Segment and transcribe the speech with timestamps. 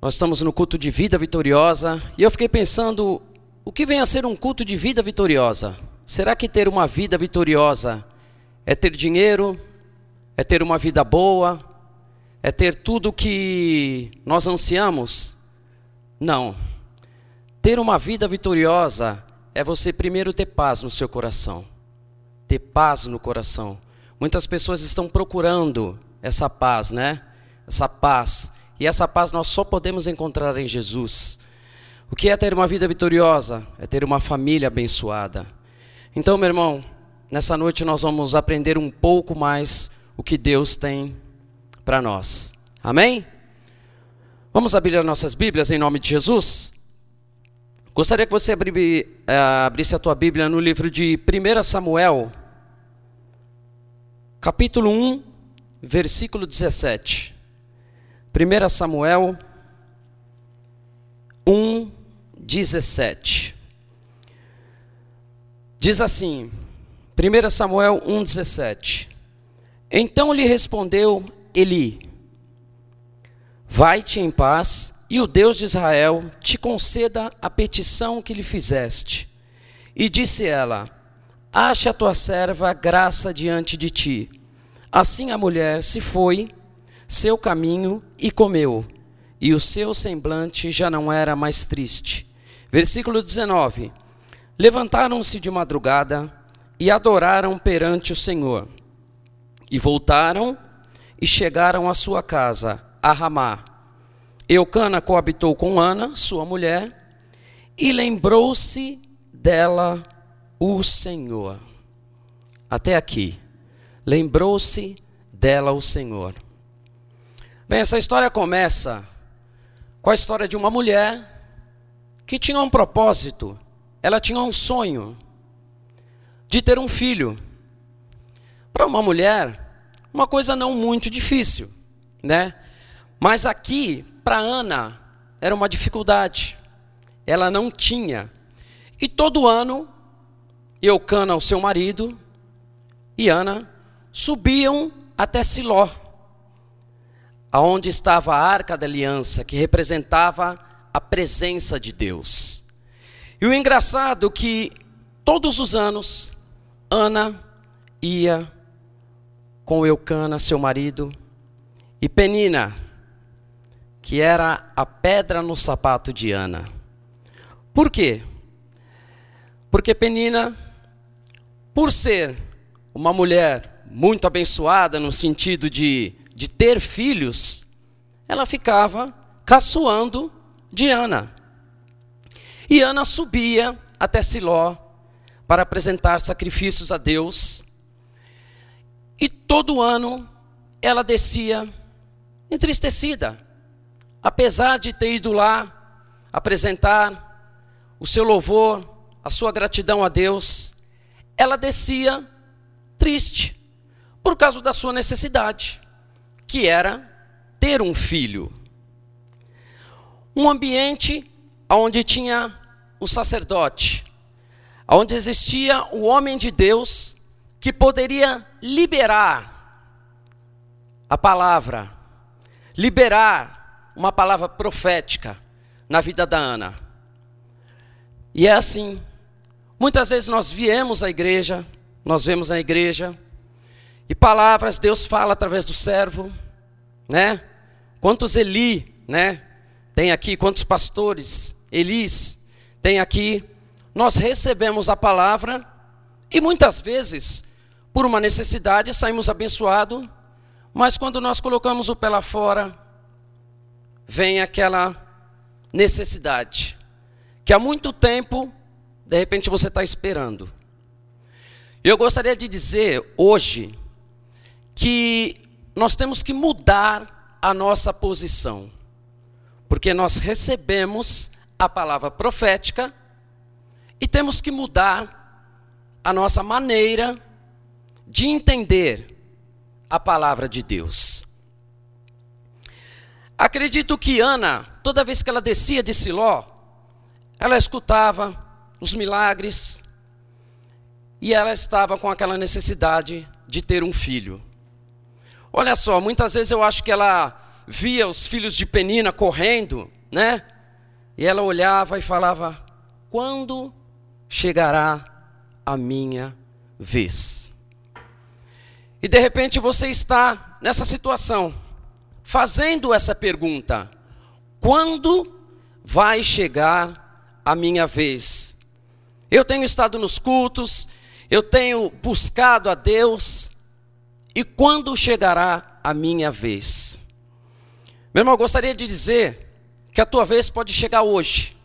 [0.00, 3.20] Nós estamos no culto de vida vitoriosa e eu fiquei pensando:
[3.62, 5.76] o que vem a ser um culto de vida vitoriosa?
[6.06, 8.04] Será que ter uma vida vitoriosa
[8.64, 9.60] é ter dinheiro?
[10.36, 11.62] É ter uma vida boa?
[12.42, 15.36] É ter tudo que nós ansiamos?
[16.18, 16.56] Não.
[17.60, 19.22] Ter uma vida vitoriosa
[19.54, 21.66] é você primeiro ter paz no seu coração.
[22.48, 23.78] Ter paz no coração.
[24.18, 27.20] Muitas pessoas estão procurando essa paz, né?
[27.66, 31.38] Essa paz e essa paz nós só podemos encontrar em Jesus.
[32.10, 33.66] O que é ter uma vida vitoriosa?
[33.78, 35.46] É ter uma família abençoada.
[36.16, 36.82] Então, meu irmão,
[37.30, 41.14] nessa noite nós vamos aprender um pouco mais o que Deus tem
[41.84, 42.54] para nós.
[42.82, 43.24] Amém?
[44.50, 46.72] Vamos abrir nossas Bíblias em nome de Jesus?
[47.94, 52.32] Gostaria que você eh, abrisse a tua Bíblia no livro de 1 Samuel,
[54.40, 55.22] capítulo 1,
[55.82, 57.39] versículo 17.
[58.32, 59.36] 1 Samuel
[61.46, 61.90] 1,
[62.38, 63.56] 17.
[65.78, 66.50] Diz assim,
[67.18, 69.08] 1 Samuel 1, 17.
[69.90, 71.24] Então lhe respondeu
[71.54, 72.08] Eli:
[73.68, 79.28] Vai-te em paz, e o Deus de Israel te conceda a petição que lhe fizeste.
[79.96, 80.88] E disse ela:
[81.52, 84.30] Ache a tua serva graça diante de ti.
[84.92, 86.48] Assim a mulher se foi
[87.10, 88.86] seu caminho e comeu,
[89.40, 92.24] e o seu semblante já não era mais triste.
[92.70, 93.92] Versículo 19:
[94.56, 96.32] Levantaram-se de madrugada
[96.78, 98.68] e adoraram perante o Senhor,
[99.68, 100.56] e voltaram
[101.20, 103.64] e chegaram à sua casa, a Ramá.
[104.48, 107.18] Eucana coabitou com Ana, sua mulher,
[107.76, 109.02] e lembrou-se
[109.34, 110.00] dela
[110.60, 111.58] o Senhor.
[112.70, 113.36] Até aqui.
[114.06, 114.96] Lembrou-se
[115.32, 116.36] dela o Senhor.
[117.70, 119.06] Bem, essa história começa
[120.02, 121.40] com a história de uma mulher
[122.26, 123.56] que tinha um propósito,
[124.02, 125.16] ela tinha um sonho
[126.48, 127.38] de ter um filho.
[128.72, 131.70] Para uma mulher, uma coisa não muito difícil,
[132.20, 132.54] né?
[133.20, 135.00] Mas aqui, para Ana,
[135.40, 136.58] era uma dificuldade.
[137.24, 138.28] Ela não tinha.
[139.00, 139.88] E todo ano,
[140.82, 142.18] Eucana, o seu marido,
[143.16, 143.70] e Ana
[144.10, 146.09] subiam até Siló
[147.52, 150.58] aonde estava a arca da aliança, que representava
[150.92, 152.64] a presença de Deus.
[153.40, 154.72] E o engraçado é que
[155.24, 156.32] todos os anos
[156.90, 157.40] Ana
[158.02, 158.50] ia
[159.64, 161.12] com Eucana, seu marido,
[162.02, 162.74] e Penina,
[164.02, 166.68] que era a pedra no sapato de Ana.
[167.72, 168.22] Por quê?
[169.70, 170.56] Porque Penina,
[171.72, 172.34] por ser
[172.92, 177.66] uma mulher muito abençoada no sentido de de ter filhos,
[178.26, 179.12] ela ficava
[179.44, 180.32] caçoando
[180.72, 181.34] de Ana.
[182.66, 184.74] E Ana subia até Siló
[185.46, 187.62] para apresentar sacrifícios a Deus.
[189.20, 190.26] E todo ano
[190.80, 191.68] ela descia
[192.50, 193.38] entristecida,
[194.22, 196.00] apesar de ter ido lá
[196.32, 198.88] apresentar o seu louvor,
[199.22, 200.74] a sua gratidão a Deus,
[201.36, 202.26] ela descia
[202.96, 203.60] triste
[204.22, 205.79] por causa da sua necessidade
[206.50, 207.08] que era
[207.60, 208.52] ter um filho.
[210.34, 211.30] Um ambiente
[211.70, 212.52] onde tinha
[212.98, 214.04] o sacerdote,
[214.88, 217.16] onde existia o homem de Deus
[217.60, 219.86] que poderia liberar
[221.08, 221.92] a palavra,
[222.76, 225.40] liberar uma palavra profética
[225.88, 226.74] na vida da Ana.
[228.34, 229.00] E é assim.
[229.78, 231.64] Muitas vezes nós viemos à igreja,
[232.04, 233.16] nós vemos na igreja,
[234.10, 236.32] e palavras Deus fala através do servo,
[237.08, 237.40] né?
[238.00, 239.40] Quantos Eli, né?
[239.94, 242.40] Tem aqui, quantos pastores, Elis,
[242.82, 243.44] tem aqui.
[243.94, 245.64] Nós recebemos a palavra
[246.28, 247.44] e muitas vezes,
[247.92, 250.08] por uma necessidade, saímos abençoados,
[250.74, 252.76] mas quando nós colocamos o pé lá fora,
[254.08, 254.96] vem aquela
[255.72, 256.76] necessidade,
[257.44, 258.52] que há muito tempo,
[259.06, 260.52] de repente você está esperando.
[261.84, 263.78] Eu gostaria de dizer hoje,
[264.74, 265.40] que
[265.74, 268.70] nós temos que mudar a nossa posição,
[269.68, 272.92] porque nós recebemos a palavra profética
[274.00, 275.20] e temos que mudar
[276.02, 277.18] a nossa maneira
[278.06, 279.16] de entender
[279.88, 281.22] a palavra de Deus.
[283.36, 286.44] Acredito que Ana, toda vez que ela descia de Siló,
[287.38, 288.38] ela escutava
[288.80, 289.82] os milagres
[291.20, 294.42] e ela estava com aquela necessidade de ter um filho.
[295.52, 297.36] Olha só, muitas vezes eu acho que ela
[297.66, 300.42] via os filhos de Penina correndo, né?
[301.16, 302.64] E ela olhava e falava:
[303.10, 303.72] Quando
[304.28, 305.04] chegará
[305.66, 306.36] a minha
[306.78, 307.52] vez?
[309.02, 311.54] E de repente você está nessa situação,
[312.22, 313.90] fazendo essa pergunta:
[314.60, 315.40] Quando
[315.84, 318.56] vai chegar a minha vez?
[319.30, 320.88] Eu tenho estado nos cultos,
[321.30, 323.22] eu tenho buscado a Deus,
[324.34, 327.00] e quando chegará a minha vez?
[328.14, 329.48] Meu irmão, eu gostaria de dizer
[329.92, 331.56] que a tua vez pode chegar hoje.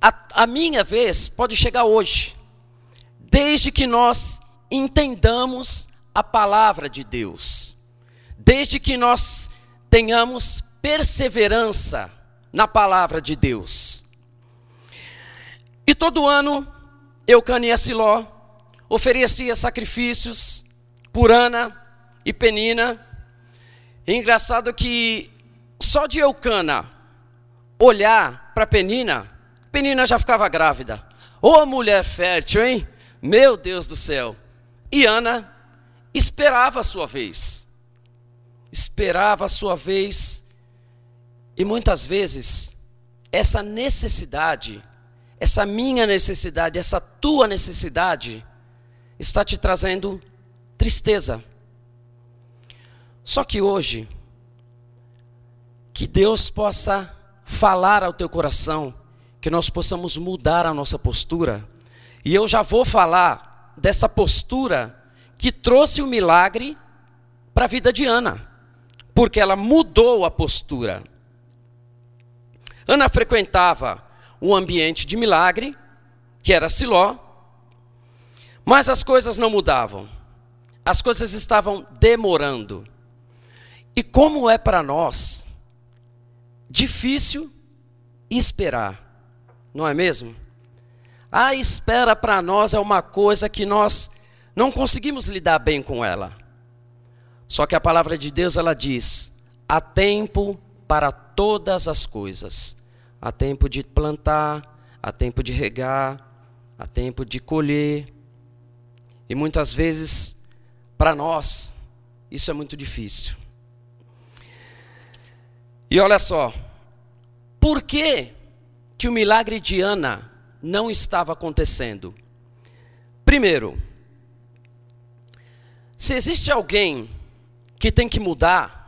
[0.00, 2.36] A, a minha vez pode chegar hoje,
[3.18, 4.40] desde que nós
[4.70, 7.74] entendamos a palavra de Deus,
[8.36, 9.50] desde que nós
[9.90, 12.10] tenhamos perseverança
[12.52, 14.04] na palavra de Deus.
[15.86, 16.66] E todo ano,
[17.26, 18.37] Eucana e Siló
[18.88, 20.64] oferecia sacrifícios
[21.12, 21.76] por Ana
[22.24, 23.04] e Penina.
[24.06, 25.30] E engraçado que
[25.80, 26.90] só de Eucana
[27.78, 29.30] olhar para Penina,
[29.70, 31.06] Penina já ficava grávida.
[31.40, 32.88] Ô oh, mulher fértil, hein?
[33.20, 34.34] Meu Deus do céu.
[34.90, 35.52] E Ana
[36.12, 37.68] esperava a sua vez.
[38.72, 40.44] Esperava a sua vez.
[41.56, 42.74] E muitas vezes,
[43.30, 44.82] essa necessidade
[45.40, 48.44] essa minha necessidade, essa tua necessidade,
[49.18, 50.20] está te trazendo
[50.76, 51.42] tristeza.
[53.24, 54.08] Só que hoje,
[55.92, 58.94] que Deus possa falar ao teu coração,
[59.40, 61.66] que nós possamos mudar a nossa postura,
[62.24, 64.94] e eu já vou falar dessa postura
[65.36, 66.76] que trouxe o milagre
[67.54, 68.48] para a vida de Ana,
[69.14, 71.02] porque ela mudou a postura.
[72.86, 74.02] Ana frequentava
[74.40, 75.76] um ambiente de milagre,
[76.42, 77.16] que era Siló,
[78.68, 80.06] mas as coisas não mudavam.
[80.84, 82.84] As coisas estavam demorando.
[83.96, 85.48] E como é para nós
[86.68, 87.50] difícil
[88.30, 89.24] esperar,
[89.72, 90.36] não é mesmo?
[91.32, 94.10] A espera para nós é uma coisa que nós
[94.54, 96.36] não conseguimos lidar bem com ela.
[97.46, 99.32] Só que a palavra de Deus ela diz:
[99.66, 102.76] há tempo para todas as coisas.
[103.18, 104.62] Há tempo de plantar,
[105.02, 106.20] há tempo de regar,
[106.78, 108.17] há tempo de colher.
[109.28, 110.38] E muitas vezes,
[110.96, 111.76] para nós,
[112.30, 113.36] isso é muito difícil.
[115.90, 116.52] E olha só,
[117.60, 118.32] por que,
[118.96, 120.30] que o milagre de Ana
[120.62, 122.14] não estava acontecendo?
[123.24, 123.80] Primeiro,
[125.96, 127.10] se existe alguém
[127.78, 128.78] que tem que mudar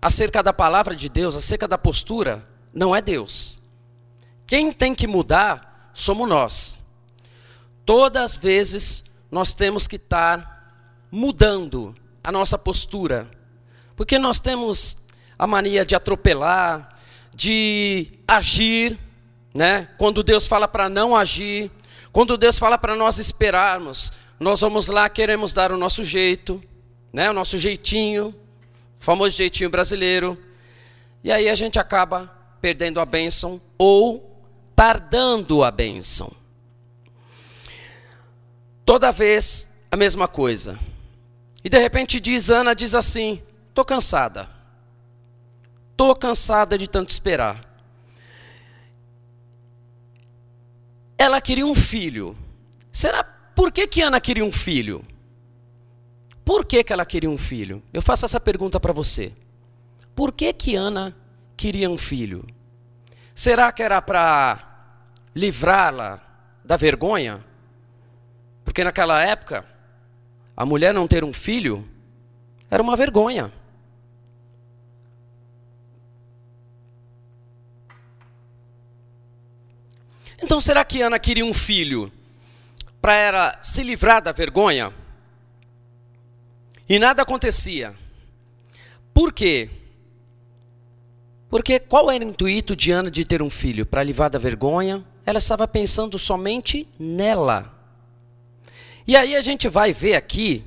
[0.00, 3.58] acerca da palavra de Deus, acerca da postura, não é Deus.
[4.46, 6.82] Quem tem que mudar somos nós.
[7.84, 10.58] Todas as vezes nós temos que estar
[11.10, 13.28] mudando a nossa postura.
[13.96, 14.98] Porque nós temos
[15.38, 16.96] a mania de atropelar,
[17.34, 18.98] de agir,
[19.54, 19.88] né?
[19.98, 21.70] Quando Deus fala para não agir,
[22.12, 26.62] quando Deus fala para nós esperarmos, nós vamos lá, queremos dar o nosso jeito,
[27.12, 27.30] né?
[27.30, 28.34] O nosso jeitinho,
[29.00, 30.38] o famoso jeitinho brasileiro.
[31.22, 34.42] E aí a gente acaba perdendo a bênção ou
[34.74, 36.30] tardando a bênção.
[38.88, 40.78] Toda vez a mesma coisa.
[41.62, 43.42] E de repente diz Ana diz assim:
[43.74, 44.48] "Tô cansada.
[45.94, 47.60] Tô cansada de tanto esperar."
[51.18, 52.34] Ela queria um filho.
[52.90, 55.04] Será por que que Ana queria um filho?
[56.42, 57.82] Por que, que ela queria um filho?
[57.92, 59.34] Eu faço essa pergunta para você.
[60.14, 61.14] Por que que Ana
[61.58, 62.42] queria um filho?
[63.34, 64.96] Será que era para
[65.34, 66.22] livrá-la
[66.64, 67.46] da vergonha?
[68.68, 69.64] Porque naquela época,
[70.54, 71.88] a mulher não ter um filho
[72.70, 73.50] era uma vergonha.
[80.42, 82.12] Então será que Ana queria um filho
[83.00, 84.92] para ela se livrar da vergonha?
[86.86, 87.94] E nada acontecia.
[89.14, 89.70] Por quê?
[91.48, 93.86] Porque qual era o intuito de Ana de ter um filho?
[93.86, 95.02] Para livrar da vergonha?
[95.24, 97.77] Ela estava pensando somente nela.
[99.08, 100.62] E aí a gente vai ver aqui.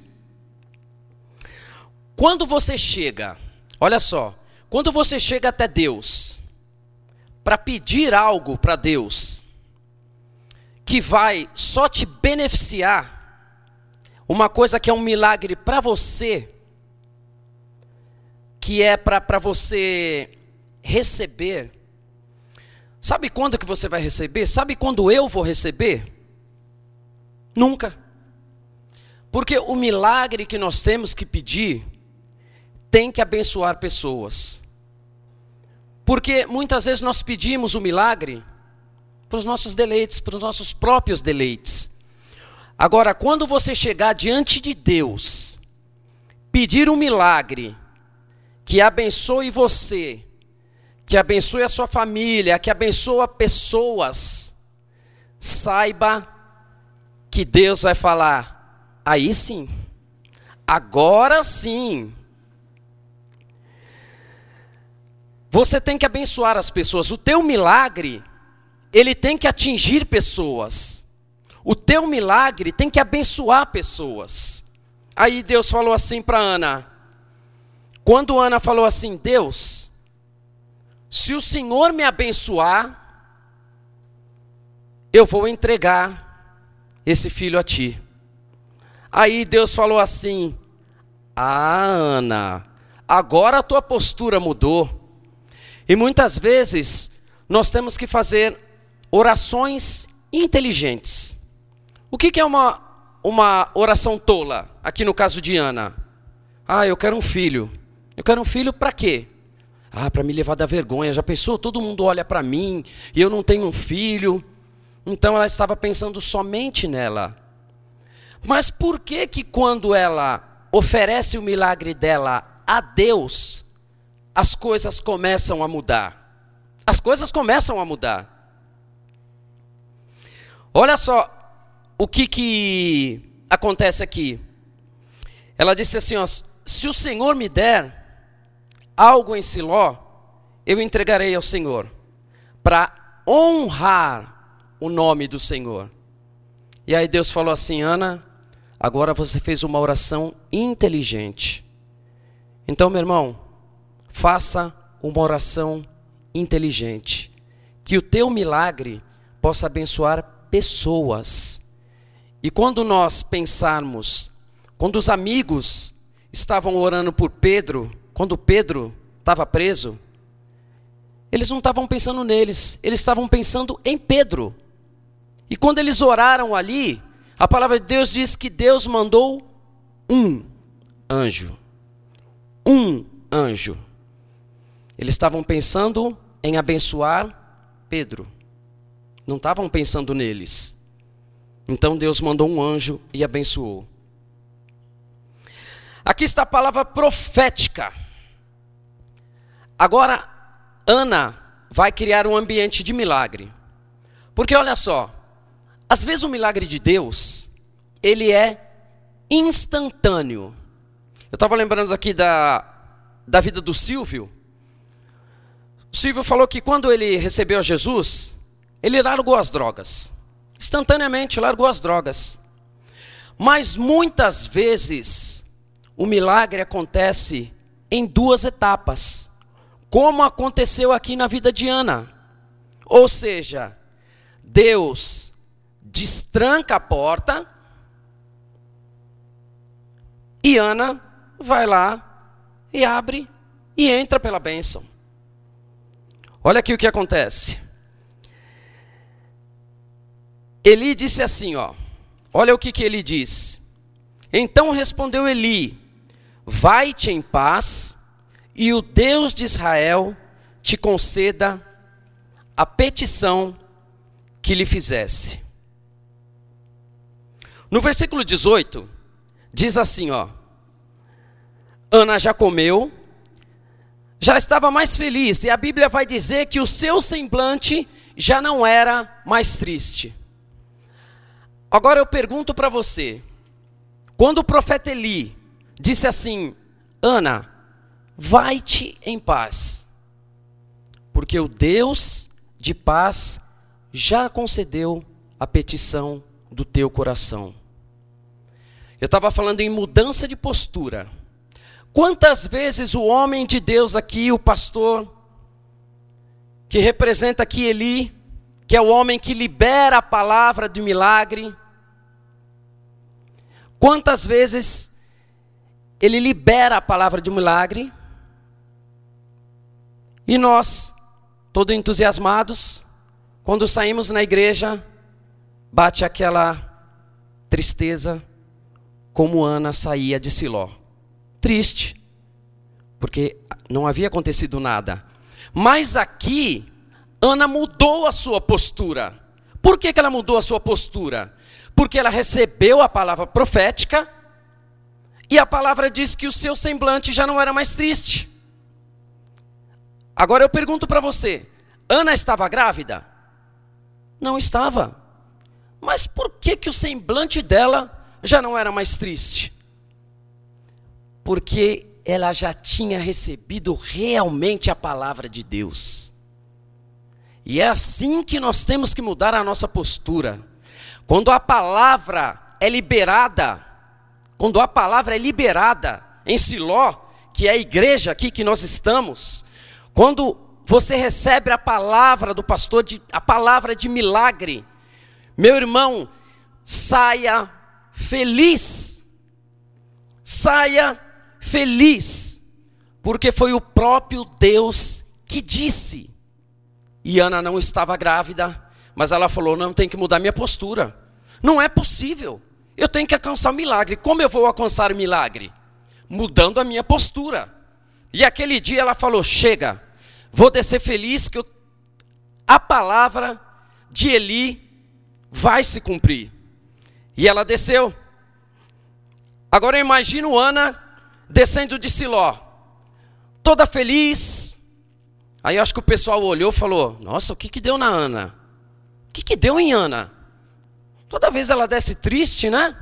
[2.15, 3.37] Quando você chega,
[3.79, 4.35] olha só,
[4.67, 6.41] quando você chega até Deus,
[7.43, 9.43] para pedir algo para Deus,
[10.83, 13.19] que vai só te beneficiar,
[14.27, 16.49] uma coisa que é um milagre para você,
[18.59, 20.31] que é para você
[20.81, 21.71] receber.
[22.99, 24.47] Sabe quando que você vai receber?
[24.47, 26.11] Sabe quando eu vou receber?
[27.55, 28.00] Nunca.
[29.31, 31.85] Porque o milagre que nós temos que pedir
[32.89, 34.61] tem que abençoar pessoas.
[36.03, 38.43] Porque muitas vezes nós pedimos o milagre
[39.29, 41.95] para os nossos deleites, para os nossos próprios deleites.
[42.77, 45.61] Agora, quando você chegar diante de Deus,
[46.51, 47.77] pedir um milagre
[48.65, 50.25] que abençoe você,
[51.05, 54.57] que abençoe a sua família, que abençoe pessoas,
[55.39, 56.27] saiba
[57.29, 58.60] que Deus vai falar,
[59.05, 59.69] aí sim,
[60.65, 62.13] agora sim.
[65.49, 67.11] Você tem que abençoar as pessoas.
[67.11, 68.23] O teu milagre
[68.93, 71.07] ele tem que atingir pessoas.
[71.63, 74.65] O teu milagre tem que abençoar pessoas.
[75.15, 76.87] Aí Deus falou assim para Ana.
[78.03, 79.91] Quando Ana falou assim: Deus,
[81.09, 82.97] se o Senhor me abençoar,
[85.13, 88.01] eu vou entregar esse filho a ti.
[89.11, 90.55] Aí Deus falou assim:
[91.35, 92.65] Ah, Ana,
[93.07, 94.89] agora a tua postura mudou.
[95.87, 97.11] E muitas vezes
[97.49, 98.57] nós temos que fazer
[99.11, 101.37] orações inteligentes.
[102.09, 102.81] O que, que é uma,
[103.23, 105.93] uma oração tola, aqui no caso de Ana?
[106.65, 107.69] Ah, eu quero um filho.
[108.15, 109.27] Eu quero um filho para quê?
[109.91, 111.11] Ah, para me levar da vergonha.
[111.11, 111.57] Já pensou?
[111.57, 114.41] Todo mundo olha para mim e eu não tenho um filho.
[115.05, 117.40] Então ela estava pensando somente nela.
[118.43, 123.65] Mas por que que quando ela oferece o milagre dela a Deus,
[124.33, 126.21] as coisas começam a mudar?
[126.85, 128.27] As coisas começam a mudar.
[130.73, 131.29] Olha só
[131.97, 134.39] o que, que acontece aqui.
[135.57, 138.01] Ela disse assim: ó, se o Senhor me der
[138.95, 139.97] algo em Siló,
[140.65, 141.91] eu entregarei ao Senhor,
[142.63, 145.89] para honrar o nome do Senhor.
[146.87, 148.23] E aí Deus falou assim: Ana,
[148.83, 151.63] agora você fez uma oração inteligente.
[152.67, 153.39] Então, meu irmão,
[154.09, 154.73] faça
[155.03, 155.85] uma oração
[156.33, 157.31] inteligente.
[157.83, 158.99] Que o teu milagre
[159.39, 161.61] possa abençoar pessoas.
[162.41, 164.31] E quando nós pensarmos,
[164.79, 165.93] quando os amigos
[166.33, 169.99] estavam orando por Pedro, quando Pedro estava preso,
[171.31, 174.55] eles não estavam pensando neles, eles estavam pensando em Pedro.
[175.47, 176.99] E quando eles oraram ali,
[177.41, 179.41] a palavra de Deus diz que Deus mandou
[180.07, 180.45] um
[181.09, 181.57] anjo.
[182.63, 183.75] Um anjo.
[184.95, 187.35] Eles estavam pensando em abençoar
[187.89, 188.31] Pedro.
[189.25, 190.79] Não estavam pensando neles.
[191.67, 193.87] Então Deus mandou um anjo e abençoou.
[196.05, 197.91] Aqui está a palavra profética.
[199.79, 200.29] Agora,
[200.85, 203.51] Ana vai criar um ambiente de milagre.
[204.35, 205.11] Porque olha só,
[205.91, 207.30] às vezes o milagre de Deus,
[208.01, 208.71] ele é
[209.29, 210.55] instantâneo.
[211.31, 212.65] Eu estava lembrando aqui da,
[213.27, 214.29] da vida do Silvio.
[215.91, 218.35] O Silvio falou que quando ele recebeu Jesus,
[218.81, 220.13] ele largou as drogas.
[220.59, 222.41] Instantaneamente largou as drogas.
[223.37, 225.43] Mas muitas vezes
[225.95, 227.53] o milagre acontece
[227.89, 229.31] em duas etapas,
[229.89, 232.11] como aconteceu aqui na vida de Ana.
[232.85, 233.77] Ou seja,
[234.43, 235.33] Deus
[235.81, 237.50] destranca a porta
[240.43, 241.01] e Ana
[241.39, 242.37] vai lá
[242.73, 243.27] e abre
[243.77, 244.83] e entra pela bênção.
[246.43, 247.59] Olha aqui o que acontece.
[250.63, 251.73] Eli disse assim, ó.
[252.33, 253.61] Olha o que, que ele diz.
[254.31, 255.77] Então respondeu Eli:
[256.45, 257.97] Vai-te em paz,
[258.55, 260.15] e o Deus de Israel
[260.61, 261.61] te conceda
[262.55, 263.57] a petição
[264.41, 265.41] que lhe fizesse.
[267.69, 268.89] No versículo 18,
[269.53, 270.29] diz assim, ó:
[271.91, 272.91] Ana já comeu,
[274.19, 278.65] já estava mais feliz, e a Bíblia vai dizer que o seu semblante já não
[278.65, 280.15] era mais triste.
[281.69, 283.21] Agora eu pergunto para você:
[284.17, 285.35] quando o profeta Eli
[285.79, 286.55] disse assim,
[287.01, 287.49] Ana,
[288.17, 289.87] vai-te em paz,
[291.11, 292.29] porque o Deus
[292.59, 293.41] de paz
[293.91, 295.03] já concedeu
[295.39, 297.60] a petição do teu coração.
[299.01, 301.09] Eu estava falando em mudança de postura.
[301.91, 305.11] Quantas vezes o homem de Deus aqui, o pastor,
[306.69, 308.15] que representa aqui Eli,
[308.65, 311.53] que é o homem que libera a palavra de milagre,
[313.81, 314.95] Quantas vezes
[315.99, 317.91] ele libera a palavra de um milagre
[320.27, 320.93] e nós,
[321.51, 322.85] todos entusiasmados,
[323.43, 324.85] quando saímos na igreja,
[325.73, 326.53] bate aquela
[327.49, 328.23] tristeza,
[329.13, 330.69] como Ana saía de Siló.
[331.39, 332.01] Triste,
[332.99, 333.37] porque
[333.69, 335.03] não havia acontecido nada.
[335.53, 336.71] Mas aqui,
[337.21, 339.19] Ana mudou a sua postura.
[339.61, 341.35] Por que, que ela mudou a sua postura?
[341.75, 344.07] Porque ela recebeu a palavra profética
[345.29, 348.29] e a palavra diz que o seu semblante já não era mais triste.
[350.15, 351.47] Agora eu pergunto para você:
[351.87, 353.05] Ana estava grávida?
[354.19, 354.99] Não estava.
[355.79, 359.53] Mas por que, que o semblante dela já não era mais triste?
[361.23, 366.13] Porque ela já tinha recebido realmente a palavra de Deus.
[367.45, 370.39] E é assim que nós temos que mudar a nossa postura.
[371.07, 373.65] Quando a palavra é liberada,
[374.37, 376.93] quando a palavra é liberada em Siló,
[377.33, 379.45] que é a igreja aqui que nós estamos,
[379.93, 384.65] quando você recebe a palavra do pastor, a palavra de milagre,
[385.37, 386.07] meu irmão,
[386.63, 387.49] saia
[387.91, 389.03] feliz,
[390.23, 390.99] saia
[391.39, 392.43] feliz,
[393.01, 396.09] porque foi o próprio Deus que disse.
[397.03, 398.61] E Ana não estava grávida,
[398.95, 400.95] mas ela falou: não, tem que mudar minha postura.
[401.41, 402.41] Não é possível.
[402.77, 403.95] Eu tenho que alcançar milagre.
[403.95, 405.51] Como eu vou alcançar milagre?
[406.07, 407.53] Mudando a minha postura.
[408.13, 409.81] E aquele dia ela falou: chega,
[410.31, 411.45] vou descer feliz que eu...
[412.47, 413.39] a palavra
[413.89, 414.69] de Eli
[415.31, 416.31] vai se cumprir.
[417.15, 417.93] E ela desceu.
[419.51, 420.79] Agora eu imagino Ana
[421.29, 422.37] descendo de Siló,
[423.41, 424.61] toda feliz,
[425.43, 427.87] Aí eu acho que o pessoal olhou e falou: Nossa, o que, que deu na
[427.87, 428.35] Ana?
[429.09, 430.11] O que, que deu em Ana?
[431.09, 432.75] Toda vez ela desce triste, né?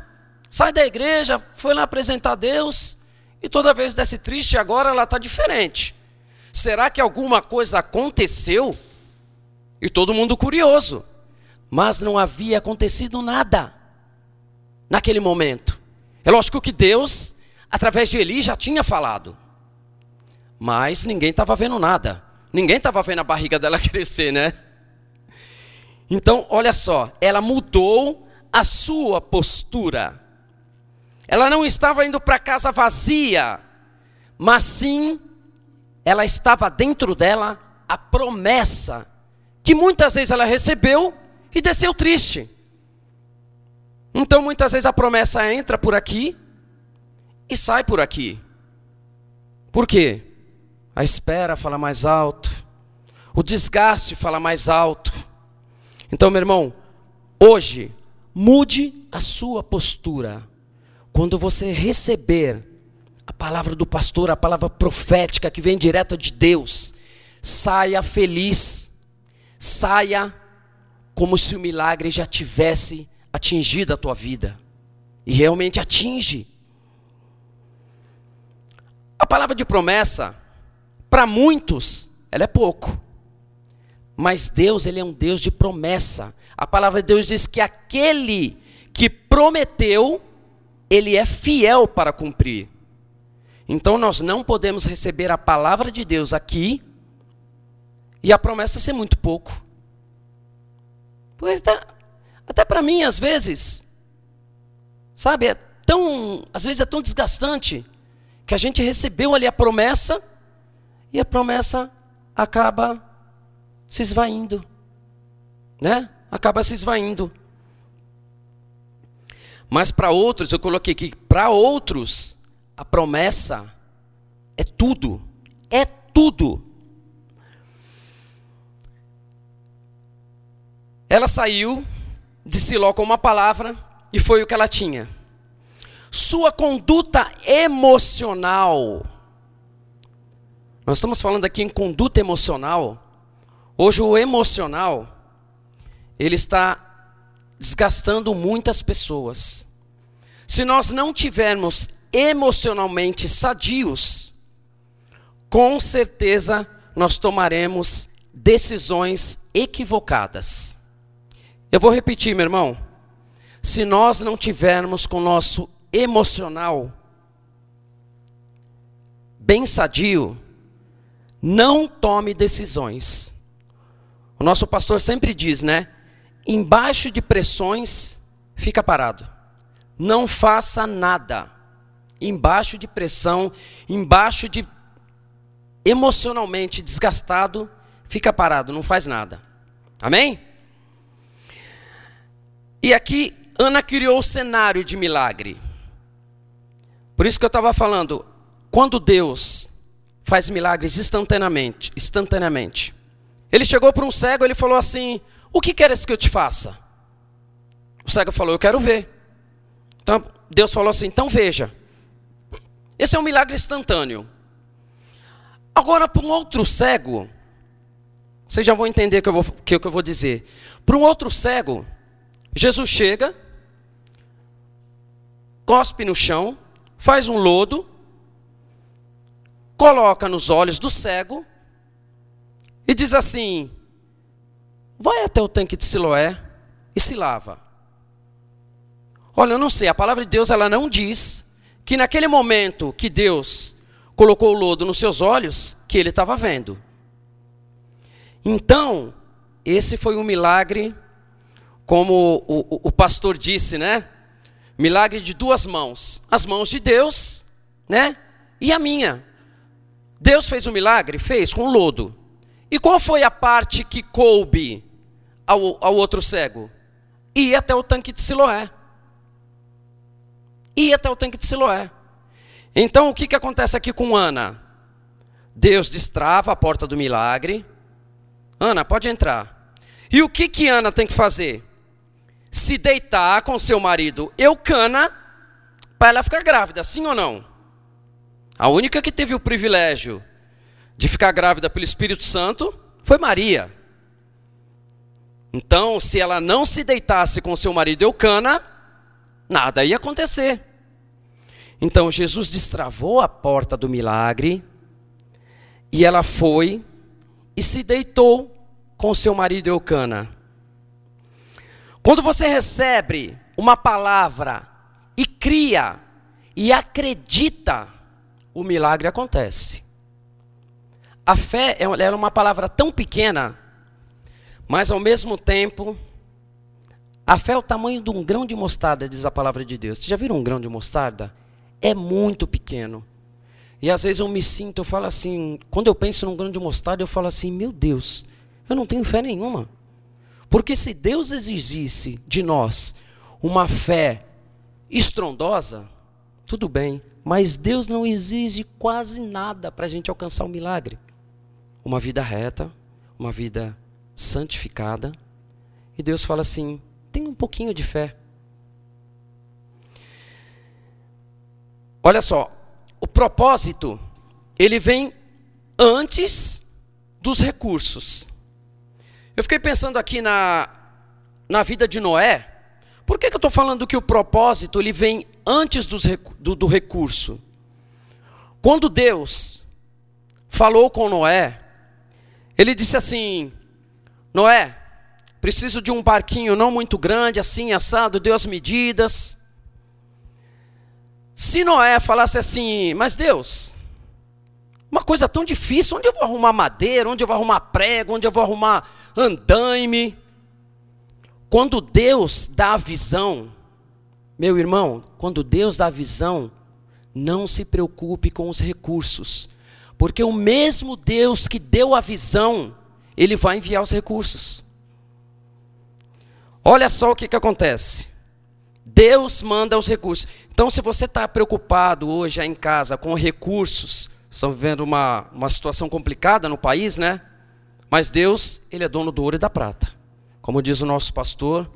[0.50, 2.98] Sai da igreja, foi lá apresentar a Deus,
[3.42, 5.96] e toda vez desce triste, agora ela está diferente.
[6.52, 8.78] Será que alguma coisa aconteceu?
[9.82, 11.06] E todo mundo curioso.
[11.70, 13.74] Mas não havia acontecido nada
[14.90, 15.80] naquele momento.
[16.24, 17.36] É lógico que Deus,
[17.70, 19.38] através de Eli, já tinha falado.
[20.58, 22.24] Mas ninguém estava vendo nada.
[22.52, 24.54] Ninguém estava vendo a barriga dela crescer, né?
[26.10, 30.20] Então, olha só, ela mudou a sua postura.
[31.28, 33.60] Ela não estava indo para casa vazia,
[34.38, 35.20] mas sim
[36.04, 39.06] ela estava dentro dela a promessa
[39.62, 41.14] que muitas vezes ela recebeu
[41.54, 42.50] e desceu triste.
[44.14, 46.36] Então, muitas vezes a promessa entra por aqui
[47.50, 48.40] e sai por aqui.
[49.72, 50.22] Por quê?
[50.96, 52.50] A espera fala mais alto.
[53.34, 55.14] O desgaste fala mais alto.
[56.12, 56.74] Então, meu irmão,
[57.40, 57.94] hoje,
[58.34, 60.48] mude a sua postura.
[61.14, 62.66] Quando você receber
[63.26, 66.94] a palavra do pastor, a palavra profética que vem direto de Deus,
[67.42, 68.92] saia feliz.
[69.60, 70.34] Saia
[71.14, 74.60] como se o milagre já tivesse atingido a tua vida.
[75.26, 76.48] E realmente atinge.
[79.18, 80.36] A palavra de promessa
[81.10, 83.00] para muitos, ela é pouco.
[84.16, 86.34] Mas Deus, ele é um Deus de promessa.
[86.58, 88.58] A palavra de Deus diz que aquele
[88.94, 90.22] que prometeu,
[90.90, 92.68] ele é fiel para cumprir.
[93.68, 96.82] Então nós não podemos receber a palavra de Deus aqui
[98.22, 99.64] e a promessa ser muito pouco.
[101.42, 101.80] Até,
[102.50, 103.86] até para mim, às vezes,
[105.14, 107.86] sabe, é tão, às vezes é tão desgastante
[108.44, 110.20] que a gente recebeu ali a promessa
[111.14, 111.92] e a promessa
[112.36, 113.00] acaba
[113.88, 114.66] se esvaindo,
[115.80, 116.10] né?
[116.32, 117.32] Acaba se esvaindo.
[119.70, 122.40] Mas para outros, eu coloquei aqui, para outros,
[122.76, 123.72] a promessa
[124.58, 125.22] é tudo.
[125.70, 126.64] É tudo.
[131.08, 131.86] Ela saiu
[132.50, 133.78] de Siló com uma palavra
[134.12, 135.08] e foi o que ela tinha.
[136.12, 139.06] Sua conduta emocional
[140.90, 142.98] nós estamos falando aqui em conduta emocional.
[143.78, 145.24] Hoje o emocional
[146.18, 147.14] ele está
[147.60, 149.68] desgastando muitas pessoas.
[150.48, 154.34] Se nós não tivermos emocionalmente sadios,
[155.48, 160.79] com certeza nós tomaremos decisões equivocadas.
[161.72, 162.78] Eu vou repetir, meu irmão.
[163.62, 166.92] Se nós não tivermos com o nosso emocional
[169.40, 170.38] bem sadio,
[171.42, 173.40] não tome decisões.
[174.40, 175.90] O nosso pastor sempre diz, né?
[176.48, 178.22] Embaixo de pressões,
[178.56, 179.30] fica parado.
[179.98, 181.52] Não faça nada.
[182.20, 183.52] Embaixo de pressão,
[183.88, 184.68] embaixo de
[185.86, 187.70] emocionalmente desgastado,
[188.08, 189.42] fica parado, não faz nada.
[190.02, 190.40] Amém?
[192.82, 195.60] E aqui Ana criou o cenário de milagre.
[197.18, 198.26] Por isso que eu estava falando,
[198.72, 199.70] quando Deus
[200.24, 202.96] faz milagres instantaneamente, instantaneamente.
[203.52, 205.20] Ele chegou para um cego, ele falou assim:
[205.52, 206.80] "O que queres que eu te faça?"
[208.06, 209.10] O cego falou: "Eu quero ver."
[210.02, 211.74] Então Deus falou assim: "Então veja."
[212.98, 214.30] Esse é um milagre instantâneo.
[215.76, 217.30] Agora para um outro cego,
[218.48, 220.46] vocês já vão entender o que que, que eu vou dizer.
[220.86, 221.86] Para um outro cego,
[222.56, 223.36] Jesus chega,
[225.66, 226.58] cospe no chão,
[226.98, 227.88] faz um lodo,
[229.78, 231.46] coloca nos olhos do cego
[232.88, 233.72] e diz assim:
[234.98, 236.38] Vai até o tanque de Siloé
[236.96, 237.60] e se lava.
[239.36, 241.46] Olha, eu não sei, a palavra de Deus ela não diz
[241.86, 243.78] que naquele momento que Deus
[244.16, 246.78] colocou o lodo nos seus olhos, que ele estava vendo.
[248.44, 249.14] Então,
[249.64, 250.94] esse foi um milagre,
[251.90, 254.08] como o, o, o, pastor disse, né?
[254.78, 257.48] Milagre de duas mãos: as mãos de Deus,
[257.90, 258.16] né?
[258.62, 259.26] E a minha.
[260.22, 261.18] Deus fez um milagre?
[261.18, 262.16] Fez, com lodo.
[262.70, 264.86] E qual foi a parte que coube
[265.48, 266.70] ao, ao outro cego?
[267.36, 268.70] Ir até o tanque de Siloé.
[270.78, 271.90] Ir até o tanque de Siloé.
[272.76, 274.62] Então o que, que acontece aqui com Ana?
[275.56, 277.66] Deus destrava a porta do milagre
[278.60, 279.74] Ana, pode entrar.
[280.12, 281.64] E o que que Ana tem que fazer?
[282.52, 285.12] Se deitar com seu marido Eucana
[285.98, 287.46] para ela ficar grávida, sim ou não?
[288.58, 290.24] A única que teve o privilégio
[290.98, 293.72] de ficar grávida pelo Espírito Santo foi Maria.
[295.52, 298.62] Então, se ela não se deitasse com seu marido Eucana,
[299.48, 300.62] nada ia acontecer.
[301.82, 304.64] Então, Jesus destravou a porta do milagre
[305.92, 306.84] e ela foi
[307.56, 308.56] e se deitou
[308.98, 310.39] com seu marido Eucana.
[312.02, 314.68] Quando você recebe uma palavra
[315.16, 316.00] e cria
[316.56, 317.88] e acredita,
[318.54, 319.84] o milagre acontece.
[321.26, 323.58] A fé é, é uma palavra tão pequena,
[324.68, 325.98] mas ao mesmo tempo,
[327.26, 330.00] a fé é o tamanho de um grão de mostarda, diz a palavra de Deus.
[330.00, 331.34] Você já viram um grão de mostarda?
[331.82, 333.06] É muito pequeno.
[333.82, 336.60] E às vezes eu me sinto, eu falo assim, quando eu penso num grão de
[336.60, 338.26] mostarda, eu falo assim, meu Deus,
[338.68, 339.70] eu não tenho fé nenhuma.
[340.50, 342.96] Porque se Deus exigisse de nós
[343.42, 344.26] uma fé
[344.90, 345.88] estrondosa,
[346.46, 350.98] tudo bem, mas Deus não exige quase nada para a gente alcançar o um milagre.
[351.86, 352.72] Uma vida reta,
[353.18, 353.78] uma vida
[354.16, 355.12] santificada.
[355.98, 356.82] E Deus fala assim:
[357.12, 358.16] tem um pouquinho de fé.
[362.02, 362.52] Olha só,
[363.00, 364.00] o propósito,
[364.58, 365.14] ele vem
[365.78, 366.66] antes
[367.22, 368.28] dos recursos.
[369.40, 370.68] Eu fiquei pensando aqui na,
[371.48, 372.46] na vida de Noé.
[373.06, 376.04] Por que, que eu estou falando que o propósito ele vem antes dos,
[376.38, 377.40] do, do recurso?
[378.62, 379.64] Quando Deus
[380.50, 381.58] falou com Noé,
[382.58, 383.54] ele disse assim:
[384.34, 384.78] Noé,
[385.40, 389.40] preciso de um barquinho não muito grande, assim, assado, deu as medidas.
[391.34, 393.69] Se Noé falasse assim, mas Deus,
[394.92, 398.26] uma coisa tão difícil, onde eu vou arrumar madeira, onde eu vou arrumar prego, onde
[398.26, 400.18] eu vou arrumar andaime?
[401.50, 403.52] Quando Deus dá a visão,
[404.38, 406.52] meu irmão, quando Deus dá a visão,
[407.14, 409.50] não se preocupe com os recursos,
[409.98, 412.76] porque o mesmo Deus que deu a visão,
[413.18, 414.64] ele vai enviar os recursos.
[416.64, 418.08] Olha só o que, que acontece.
[418.86, 420.28] Deus manda os recursos.
[420.52, 425.90] Então, se você está preocupado hoje em casa com recursos, estão vivendo uma, uma situação
[425.90, 427.22] complicada no país, né?
[427.90, 429.94] Mas Deus, Ele é dono do ouro e da prata.
[430.42, 431.70] Como diz o nosso pastor,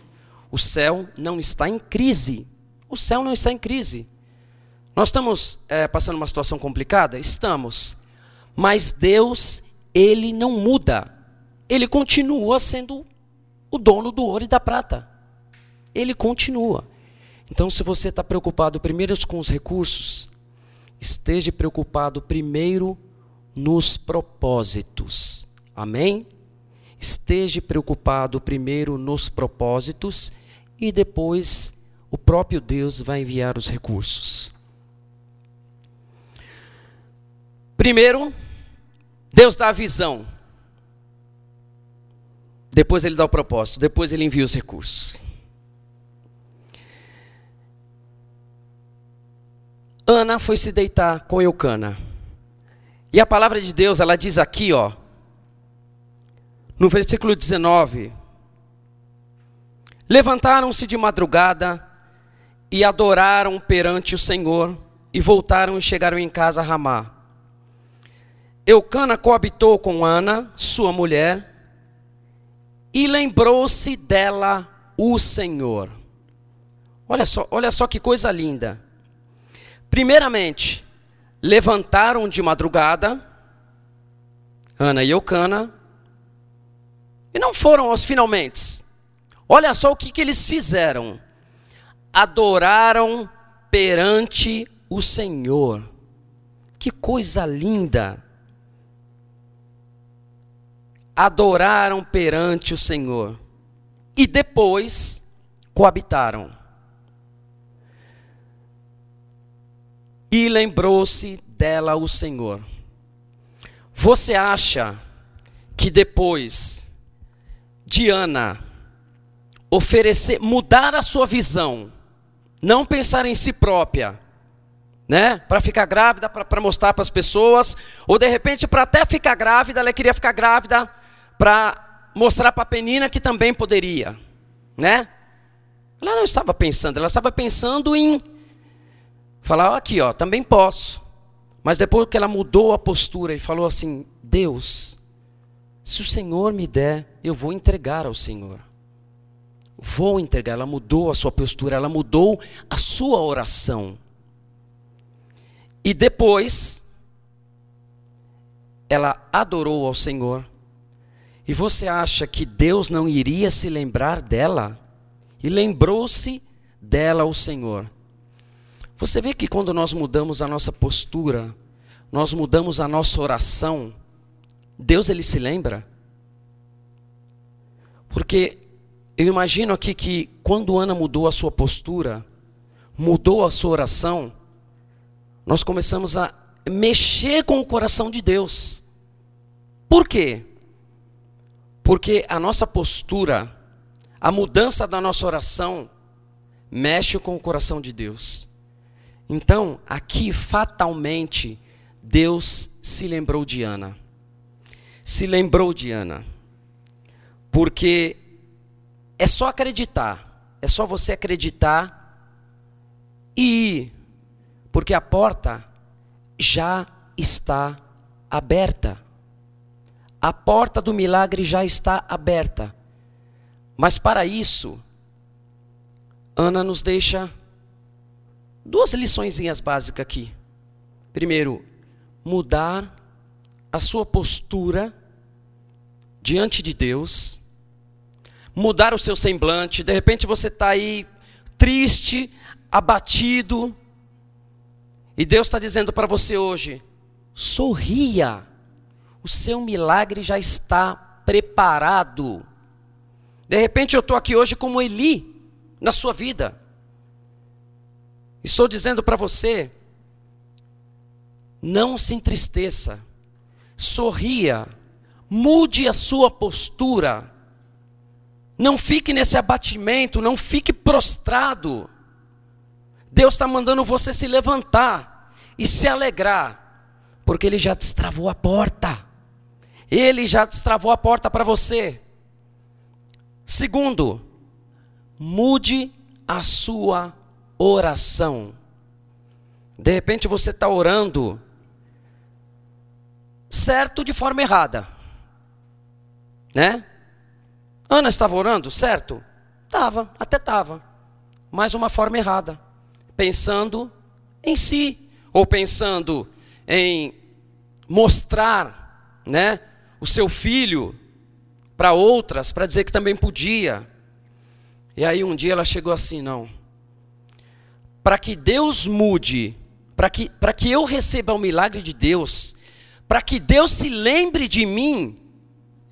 [0.52, 2.48] o céu não está em crise.
[2.88, 4.08] O céu não está em crise.
[4.96, 7.18] Nós estamos é, passando uma situação complicada?
[7.18, 7.98] Estamos.
[8.56, 9.63] Mas Deus,
[9.94, 11.12] Ele não muda.
[11.68, 13.06] Ele continua sendo
[13.72, 15.10] o dono do ouro e da prata.
[15.96, 16.88] Ele continua.
[17.50, 20.30] Então, se você está preocupado primeiro com os recursos,
[21.04, 22.98] esteja preocupado primeiro
[23.54, 25.46] nos propósitos.
[25.76, 26.26] Amém?
[26.98, 30.32] Esteja preocupado primeiro nos propósitos
[30.80, 31.76] e depois
[32.10, 34.54] o próprio Deus vai enviar os recursos.
[37.76, 38.34] Primeiro,
[39.34, 40.26] Deus dá a visão.
[42.72, 45.20] Depois ele dá o propósito, depois ele envia os recursos.
[50.06, 51.98] Ana foi se deitar com Eucana.
[53.12, 54.92] E a palavra de Deus, ela diz aqui, ó,
[56.78, 58.12] no versículo 19:
[60.10, 61.88] Levantaram-se de madrugada
[62.70, 64.78] e adoraram perante o Senhor,
[65.13, 67.13] e voltaram e chegaram em casa a Ramá.
[68.66, 71.54] Eucana coabitou com Ana, sua mulher,
[72.94, 75.89] e lembrou-se dela o Senhor.
[77.08, 78.83] Olha só, olha só que coisa linda.
[79.93, 80.84] Primeiramente,
[81.39, 83.23] levantaram de madrugada,
[84.79, 85.71] Ana e Eucana,
[87.32, 88.84] e não foram aos finalmente.
[89.47, 91.21] Olha só o que, que eles fizeram.
[92.12, 93.29] Adoraram
[93.69, 95.88] perante o Senhor.
[96.79, 98.17] Que coisa linda!
[101.15, 103.39] Adoraram perante o Senhor.
[104.17, 105.23] E depois
[105.71, 106.62] coabitaram.
[110.34, 112.60] E lembrou-se dela o Senhor.
[113.93, 115.00] Você acha
[115.78, 116.88] que depois
[117.86, 118.58] de Ana
[119.69, 121.93] oferecer, mudar a sua visão,
[122.60, 124.19] não pensar em si própria,
[125.08, 125.38] né?
[125.38, 129.82] Para ficar grávida, para mostrar para as pessoas, ou de repente para até ficar grávida,
[129.82, 130.89] ela queria ficar grávida
[131.38, 134.17] para mostrar para a Penina que também poderia,
[134.76, 135.08] né?
[136.02, 138.19] Ela não estava pensando, ela estava pensando em
[139.43, 141.01] falar aqui, ó, também posso.
[141.62, 144.97] Mas depois que ela mudou a postura e falou assim: Deus,
[145.84, 148.60] se o Senhor me der, eu vou entregar ao Senhor.
[149.77, 150.53] Vou entregar.
[150.53, 153.97] Ela mudou a sua postura, ela mudou a sua oração.
[155.84, 156.84] E depois,
[158.89, 160.45] ela adorou ao Senhor.
[161.45, 164.79] E você acha que Deus não iria se lembrar dela?
[165.41, 166.41] E lembrou-se
[166.82, 167.89] dela o Senhor.
[168.97, 171.53] Você vê que quando nós mudamos a nossa postura,
[172.12, 173.93] nós mudamos a nossa oração,
[174.77, 175.86] Deus ele se lembra?
[178.10, 178.60] Porque
[179.17, 182.25] eu imagino aqui que quando Ana mudou a sua postura,
[182.97, 184.32] mudou a sua oração,
[185.45, 186.34] nós começamos a
[186.69, 188.84] mexer com o coração de Deus.
[189.89, 190.45] Por quê?
[191.84, 193.56] Porque a nossa postura,
[194.21, 195.89] a mudança da nossa oração,
[196.71, 198.53] mexe com o coração de Deus.
[199.34, 201.60] Então, aqui fatalmente,
[202.04, 203.98] Deus se lembrou de Ana.
[205.02, 206.24] Se lembrou de Ana.
[207.52, 208.15] Porque
[209.17, 210.56] é só acreditar.
[210.62, 212.30] É só você acreditar
[213.36, 213.93] e ir.
[214.72, 215.65] Porque a porta
[216.38, 216.86] já
[217.17, 217.76] está
[218.30, 219.02] aberta.
[220.22, 222.76] A porta do milagre já está aberta.
[223.76, 224.80] Mas para isso,
[226.36, 227.32] Ana nos deixa
[228.65, 230.34] duas liçõezinhas básicas aqui.
[231.12, 231.63] Primeiro,
[232.23, 232.95] mudar
[233.71, 234.93] a sua postura
[236.21, 237.41] diante de Deus,
[238.56, 239.84] mudar o seu semblante.
[239.84, 241.06] De repente você está aí
[241.58, 242.32] triste,
[242.71, 243.76] abatido,
[245.15, 246.82] e Deus está dizendo para você hoje:
[247.34, 248.45] sorria,
[249.23, 250.95] o seu milagre já está
[251.26, 252.45] preparado.
[253.47, 255.41] De repente eu estou aqui hoje como Eli
[255.80, 256.60] na sua vida.
[258.43, 259.71] Estou dizendo para você,
[261.62, 262.99] não se entristeça,
[263.77, 264.67] sorria,
[265.29, 267.32] mude a sua postura,
[268.58, 271.89] não fique nesse abatimento, não fique prostrado.
[273.10, 276.86] Deus está mandando você se levantar e se alegrar,
[277.25, 279.06] porque Ele já destravou a porta,
[279.89, 282.01] Ele já destravou a porta para você.
[283.45, 284.21] Segundo,
[285.17, 285.91] mude
[286.27, 287.13] a sua
[287.58, 288.54] oração.
[289.78, 291.42] De repente você está orando
[293.50, 294.88] certo de forma errada,
[296.54, 296.84] né?
[297.89, 299.24] Ana estava orando certo?
[299.70, 300.84] Tava, até tava,
[301.52, 302.60] mas uma forma errada,
[303.16, 303.92] pensando
[304.44, 306.28] em si ou pensando
[306.68, 307.13] em
[307.88, 309.60] mostrar, né,
[310.00, 310.98] o seu filho
[311.76, 313.88] para outras, para dizer que também podia.
[314.96, 316.62] E aí um dia ela chegou assim, não
[318.04, 319.58] para que Deus mude,
[319.96, 322.56] para que, que eu receba o milagre de Deus,
[323.08, 325.16] para que Deus se lembre de mim,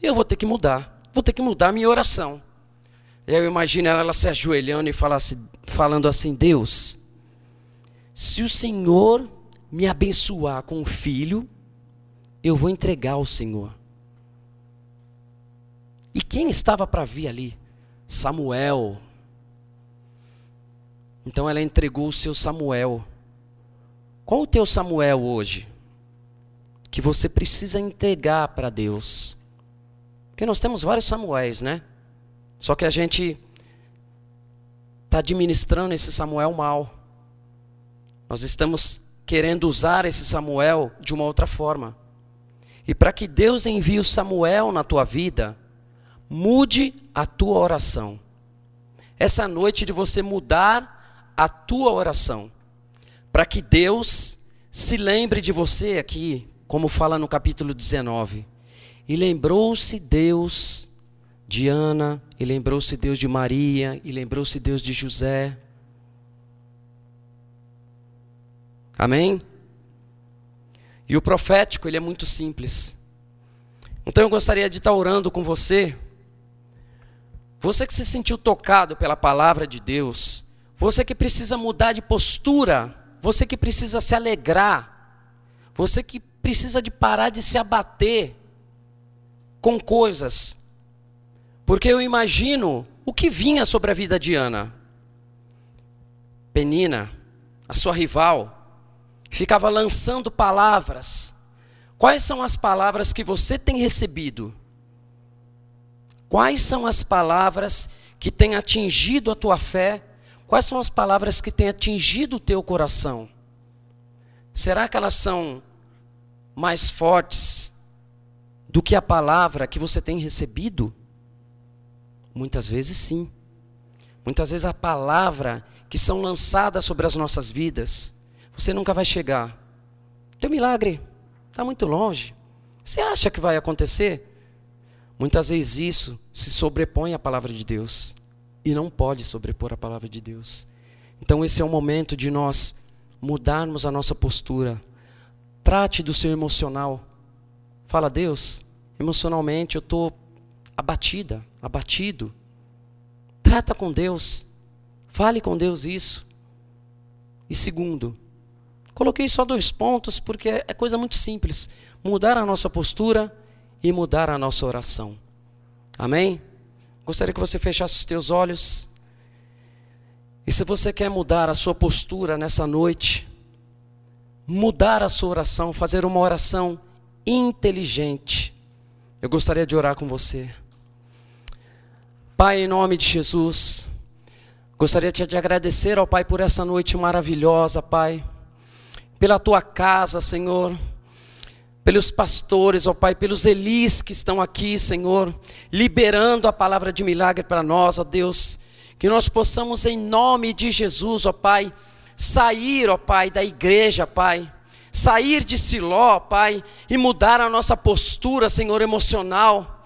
[0.02, 2.41] eu vou ter que mudar, vou ter que mudar a minha oração.
[3.26, 7.00] Eu imagino ela, se ajoelhando e falasse, falando assim: Deus,
[8.13, 9.30] se o Senhor
[9.71, 11.47] me abençoar com um filho,
[12.43, 13.74] eu vou entregar ao Senhor.
[16.13, 17.58] E quem estava para vir ali?
[18.08, 19.00] Samuel,
[21.25, 23.05] então ela entregou o seu Samuel.
[24.25, 25.67] Qual o teu Samuel hoje?
[26.89, 29.38] Que você precisa entregar para Deus.
[30.31, 31.81] Porque nós temos vários Samuéis, né?
[32.60, 33.38] Só que a gente
[35.05, 36.97] está administrando esse Samuel mal.
[38.29, 41.95] Nós estamos querendo usar esse Samuel de uma outra forma.
[42.88, 45.55] e para que Deus envie o Samuel na tua vida,
[46.29, 48.19] mude a tua oração.
[49.19, 51.00] Essa noite de você mudar
[51.35, 52.51] a tua oração,
[53.31, 54.39] para que Deus
[54.69, 58.45] se lembre de você aqui, como fala no capítulo 19.
[59.07, 60.89] E lembrou-se Deus
[61.47, 65.57] de Ana, e lembrou-se Deus de Maria, e lembrou-se Deus de José.
[68.97, 69.41] Amém?
[71.09, 72.95] E o profético, ele é muito simples.
[74.05, 75.97] Então eu gostaria de estar orando com você.
[77.59, 80.45] Você que se sentiu tocado pela palavra de Deus,
[80.81, 85.15] você que precisa mudar de postura, você que precisa se alegrar,
[85.75, 88.35] você que precisa de parar de se abater
[89.61, 90.57] com coisas.
[91.67, 94.73] Porque eu imagino o que vinha sobre a vida de Ana.
[96.51, 97.11] Penina,
[97.69, 98.83] a sua rival,
[99.29, 101.35] ficava lançando palavras.
[101.95, 104.51] Quais são as palavras que você tem recebido?
[106.27, 107.87] Quais são as palavras
[108.19, 110.07] que têm atingido a tua fé?
[110.51, 113.29] Quais são as palavras que têm atingido o teu coração?
[114.53, 115.63] Será que elas são
[116.53, 117.71] mais fortes
[118.67, 120.93] do que a palavra que você tem recebido?
[122.35, 123.31] Muitas vezes sim.
[124.25, 128.13] Muitas vezes a palavra que são lançadas sobre as nossas vidas
[128.53, 129.57] você nunca vai chegar.
[130.37, 130.99] Teu milagre
[131.49, 132.35] está muito longe.
[132.83, 134.27] Você acha que vai acontecer?
[135.17, 138.19] Muitas vezes isso se sobrepõe à palavra de Deus
[138.63, 140.67] e não pode sobrepor a palavra de Deus.
[141.21, 142.76] Então esse é o momento de nós
[143.21, 144.82] mudarmos a nossa postura.
[145.63, 147.04] Trate do seu emocional.
[147.88, 148.65] Fala, Deus,
[149.00, 150.12] emocionalmente eu estou
[150.76, 152.34] abatida, abatido.
[153.43, 154.47] Trata com Deus.
[155.08, 156.26] Fale com Deus isso.
[157.50, 158.17] E segundo,
[159.02, 161.67] Coloquei só dois pontos porque é coisa muito simples:
[162.04, 163.36] mudar a nossa postura
[163.82, 165.17] e mudar a nossa oração.
[165.97, 166.39] Amém?
[167.05, 168.89] Gostaria que você fechasse os teus olhos.
[170.45, 173.27] E se você quer mudar a sua postura nessa noite,
[174.45, 176.79] mudar a sua oração, fazer uma oração
[177.25, 178.55] inteligente,
[179.21, 180.49] eu gostaria de orar com você.
[182.35, 183.89] Pai, em nome de Jesus,
[184.77, 188.23] gostaria de agradecer ao Pai por essa noite maravilhosa, Pai
[189.21, 190.75] pela tua casa, Senhor,
[191.83, 195.33] pelos pastores, ó Pai, pelos Elis que estão aqui, Senhor,
[195.71, 198.59] liberando a palavra de milagre para nós, ó Deus,
[198.99, 201.73] que nós possamos, em nome de Jesus, ó Pai,
[202.15, 204.51] sair, ó Pai, da igreja, Pai,
[204.91, 209.79] sair de Siló, Pai, e mudar a nossa postura, Senhor, emocional.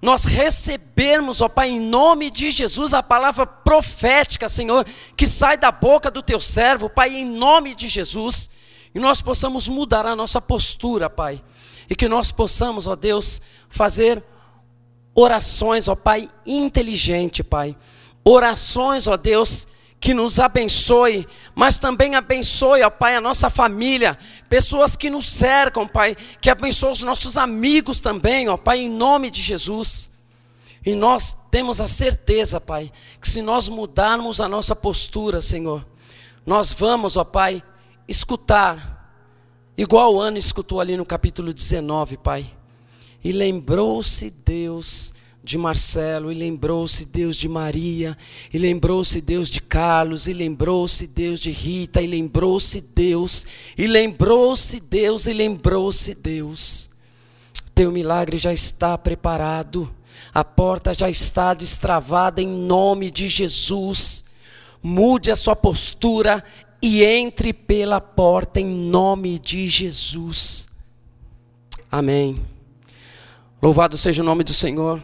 [0.00, 5.70] Nós recebermos, ó Pai, em nome de Jesus, a palavra profética, Senhor, que sai da
[5.70, 8.50] boca do teu servo, Pai, em nome de Jesus
[8.94, 11.42] e nós possamos mudar a nossa postura, Pai.
[11.88, 14.22] E que nós possamos, ó Deus, fazer
[15.14, 17.76] orações, ó Pai, inteligente, Pai.
[18.24, 19.66] Orações, ó Deus,
[19.98, 25.86] que nos abençoe, mas também abençoe, ó Pai, a nossa família, pessoas que nos cercam,
[25.86, 30.10] Pai, que abençoe os nossos amigos também, ó Pai, em nome de Jesus.
[30.84, 35.86] E nós temos a certeza, Pai, que se nós mudarmos a nossa postura, Senhor,
[36.44, 37.62] nós vamos, ó Pai,
[38.12, 39.10] escutar,
[39.76, 42.52] igual Ana escutou ali no capítulo 19, Pai.
[43.24, 48.16] E lembrou-se Deus de Marcelo, e lembrou-se Deus de Maria,
[48.52, 53.46] e lembrou-se Deus de Carlos, e lembrou-se Deus de Rita, e lembrou-se Deus,
[53.76, 56.90] e lembrou-se Deus, e lembrou-se Deus.
[57.74, 59.92] Teu milagre já está preparado,
[60.34, 64.24] a porta já está destravada em nome de Jesus.
[64.82, 66.44] Mude a sua postura
[66.82, 70.68] e entre pela porta em nome de Jesus.
[71.90, 72.36] Amém.
[73.62, 75.00] Louvado seja o nome do Senhor.